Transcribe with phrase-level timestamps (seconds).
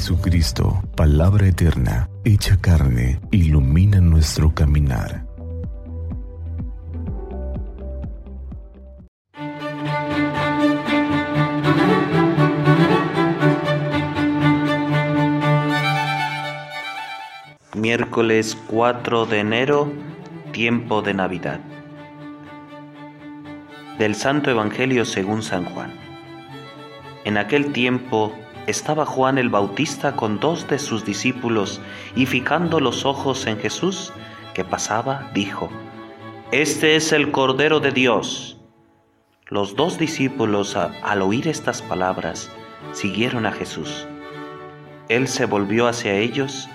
[0.00, 5.26] Jesucristo, palabra eterna, hecha carne, ilumina nuestro caminar.
[17.74, 19.92] Miércoles 4 de enero,
[20.52, 21.60] tiempo de Navidad.
[23.98, 25.92] Del Santo Evangelio según San Juan.
[27.26, 28.34] En aquel tiempo
[28.66, 31.80] estaba Juan el Bautista con dos de sus discípulos
[32.14, 34.12] y fijando los ojos en Jesús
[34.54, 35.70] que pasaba, dijo,
[36.52, 38.58] Este es el Cordero de Dios.
[39.46, 42.50] Los dos discípulos al oír estas palabras
[42.92, 44.06] siguieron a Jesús.
[45.08, 46.68] Él se volvió hacia ellos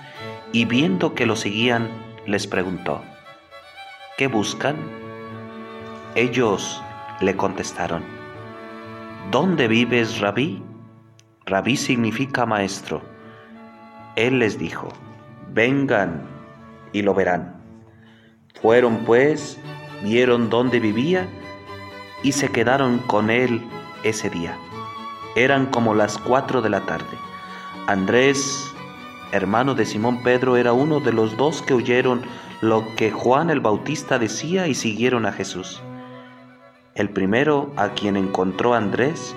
[0.52, 1.88] y viendo que lo seguían,
[2.26, 3.02] les preguntó,
[4.18, 4.76] ¿qué buscan?
[6.14, 6.82] Ellos
[7.20, 8.04] le contestaron,
[9.30, 10.62] ¿dónde vives, rabí?
[11.48, 13.02] Rabí significa maestro.
[14.16, 14.88] Él les dijo,
[15.52, 16.26] vengan
[16.92, 17.62] y lo verán.
[18.60, 19.56] Fueron pues,
[20.02, 21.28] vieron dónde vivía
[22.24, 23.64] y se quedaron con él
[24.02, 24.58] ese día.
[25.36, 27.16] Eran como las cuatro de la tarde.
[27.86, 28.74] Andrés,
[29.30, 32.22] hermano de Simón Pedro, era uno de los dos que oyeron
[32.60, 35.80] lo que Juan el Bautista decía y siguieron a Jesús.
[36.96, 39.36] El primero a quien encontró Andrés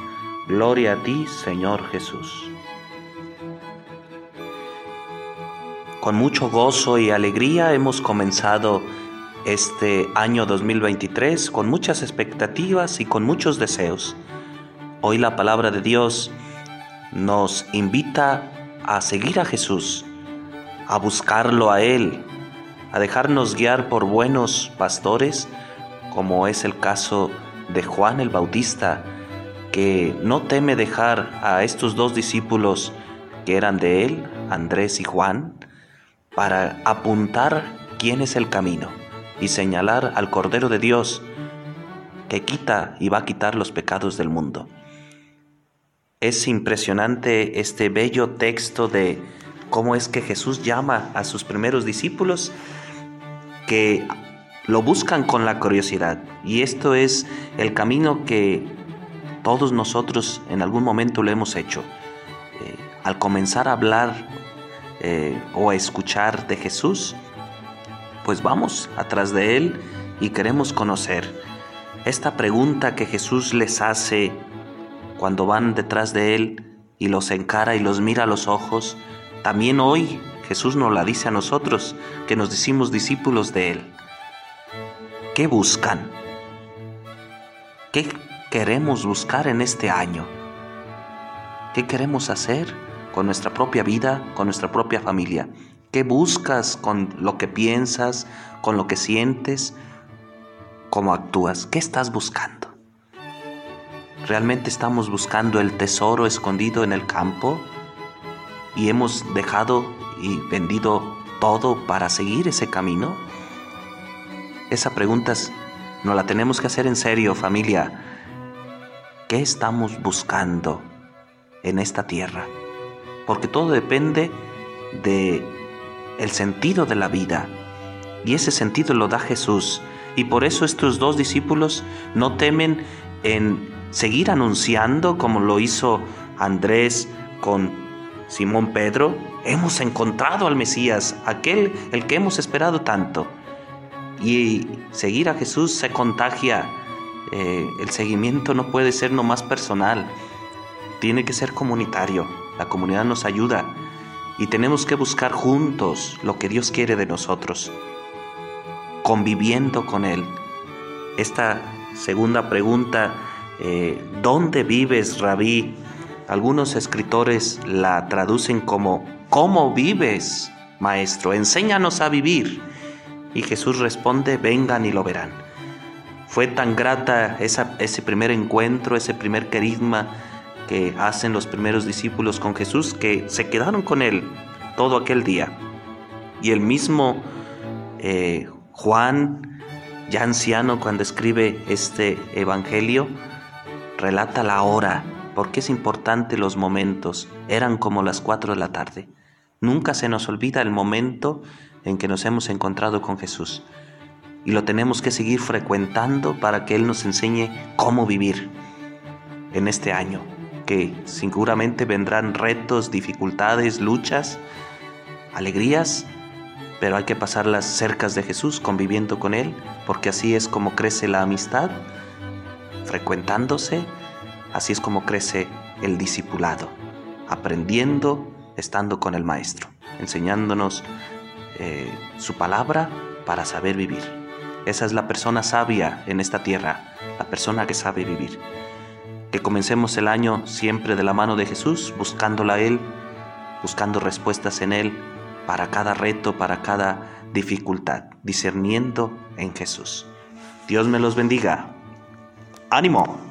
[0.47, 2.49] Gloria a ti, Señor Jesús.
[5.99, 8.81] Con mucho gozo y alegría hemos comenzado
[9.45, 14.15] este año 2023 con muchas expectativas y con muchos deseos.
[15.01, 16.31] Hoy la palabra de Dios
[17.11, 18.51] nos invita
[18.83, 20.05] a seguir a Jesús,
[20.87, 22.25] a buscarlo a Él,
[22.91, 25.47] a dejarnos guiar por buenos pastores,
[26.11, 27.29] como es el caso
[27.69, 29.03] de Juan el Bautista,
[29.71, 32.93] que no teme dejar a estos dos discípulos
[33.45, 35.53] que eran de él, Andrés y Juan,
[36.35, 37.63] para apuntar
[37.97, 38.89] quién es el camino
[39.39, 41.21] y señalar al Cordero de Dios
[42.29, 44.67] que quita y va a quitar los pecados del mundo.
[46.19, 49.21] Es impresionante este bello texto de
[49.69, 52.51] cómo es que Jesús llama a sus primeros discípulos
[53.67, 54.07] que
[54.67, 56.23] lo buscan con la curiosidad.
[56.45, 57.25] Y esto es
[57.57, 58.63] el camino que
[59.43, 61.83] todos nosotros en algún momento lo hemos hecho.
[62.61, 64.27] Eh, al comenzar a hablar
[64.99, 67.15] eh, o a escuchar de Jesús,
[68.23, 69.79] pues vamos atrás de Él
[70.19, 71.27] y queremos conocer.
[72.05, 74.31] Esta pregunta que Jesús les hace
[75.17, 78.97] cuando van detrás de Él y los encara y los mira a los ojos,
[79.43, 81.95] también hoy Jesús nos la dice a nosotros,
[82.27, 83.93] que nos decimos discípulos de Él.
[85.33, 86.11] ¿Qué buscan?
[87.91, 88.07] ¿Qué
[88.51, 90.27] queremos buscar en este año?
[91.73, 92.75] ¿Qué queremos hacer
[93.13, 95.47] con nuestra propia vida, con nuestra propia familia?
[95.89, 98.27] ¿Qué buscas con lo que piensas,
[98.61, 99.73] con lo que sientes,
[100.89, 101.65] cómo actúas?
[101.65, 102.75] ¿Qué estás buscando?
[104.27, 107.57] ¿Realmente estamos buscando el tesoro escondido en el campo?
[108.75, 109.85] ¿Y hemos dejado
[110.21, 111.01] y vendido
[111.39, 113.15] todo para seguir ese camino?
[114.69, 115.33] Esa pregunta
[116.03, 118.07] nos la tenemos que hacer en serio, familia.
[119.31, 120.81] ¿Qué estamos buscando
[121.63, 122.47] en esta tierra?
[123.25, 124.29] Porque todo depende
[125.03, 125.41] de
[126.19, 127.47] el sentido de la vida.
[128.25, 129.81] Y ese sentido lo da Jesús.
[130.17, 131.81] Y por eso estos dos discípulos
[132.13, 132.83] no temen
[133.23, 136.01] en seguir anunciando como lo hizo
[136.37, 137.07] Andrés
[137.39, 137.71] con
[138.27, 139.15] Simón Pedro,
[139.45, 143.27] hemos encontrado al Mesías, aquel el que hemos esperado tanto.
[144.21, 146.69] Y seguir a Jesús se contagia.
[147.31, 150.09] Eh, el seguimiento no puede ser nomás personal,
[150.99, 152.27] tiene que ser comunitario.
[152.57, 153.65] La comunidad nos ayuda
[154.37, 157.71] y tenemos que buscar juntos lo que Dios quiere de nosotros,
[159.03, 160.25] conviviendo con Él.
[161.17, 161.61] Esta
[161.93, 163.13] segunda pregunta
[163.63, 165.75] eh, ¿Dónde vives, rabí?
[166.27, 171.31] Algunos escritores la traducen como ¿Cómo vives, maestro?
[171.33, 172.59] Enséñanos a vivir.
[173.35, 175.31] Y Jesús responde, vengan y lo verán.
[176.31, 180.07] Fue tan grata ese primer encuentro, ese primer carisma,
[180.69, 184.23] que hacen los primeros discípulos con Jesús que se quedaron con Él
[184.77, 185.51] todo aquel día.
[186.41, 187.21] Y el mismo
[187.99, 189.61] eh, Juan,
[190.09, 193.09] ya anciano, cuando escribe este Evangelio,
[193.97, 195.03] relata la hora,
[195.35, 197.27] porque es importante los momentos.
[197.49, 199.09] Eran como las cuatro de la tarde.
[199.59, 201.41] Nunca se nos olvida el momento
[201.83, 203.65] en que nos hemos encontrado con Jesús.
[204.43, 208.49] Y lo tenemos que seguir frecuentando para que Él nos enseñe cómo vivir
[209.53, 210.21] en este año,
[210.65, 214.39] que seguramente vendrán retos, dificultades, luchas,
[215.33, 216.05] alegrías,
[216.79, 219.53] pero hay que pasarlas cercas de Jesús, conviviendo con Él,
[219.85, 221.69] porque así es como crece la amistad,
[222.85, 223.85] frecuentándose,
[224.53, 225.47] así es como crece
[225.83, 226.69] el discipulado,
[227.29, 228.27] aprendiendo,
[228.57, 230.83] estando con el Maestro, enseñándonos
[231.59, 232.89] eh, su palabra
[233.25, 234.20] para saber vivir.
[234.65, 238.39] Esa es la persona sabia en esta tierra, la persona que sabe vivir.
[239.31, 242.79] Que comencemos el año siempre de la mano de Jesús, buscándola a Él,
[243.63, 244.97] buscando respuestas en Él
[245.47, 250.05] para cada reto, para cada dificultad, discerniendo en Jesús.
[250.67, 251.67] Dios me los bendiga.
[252.69, 253.30] ánimo.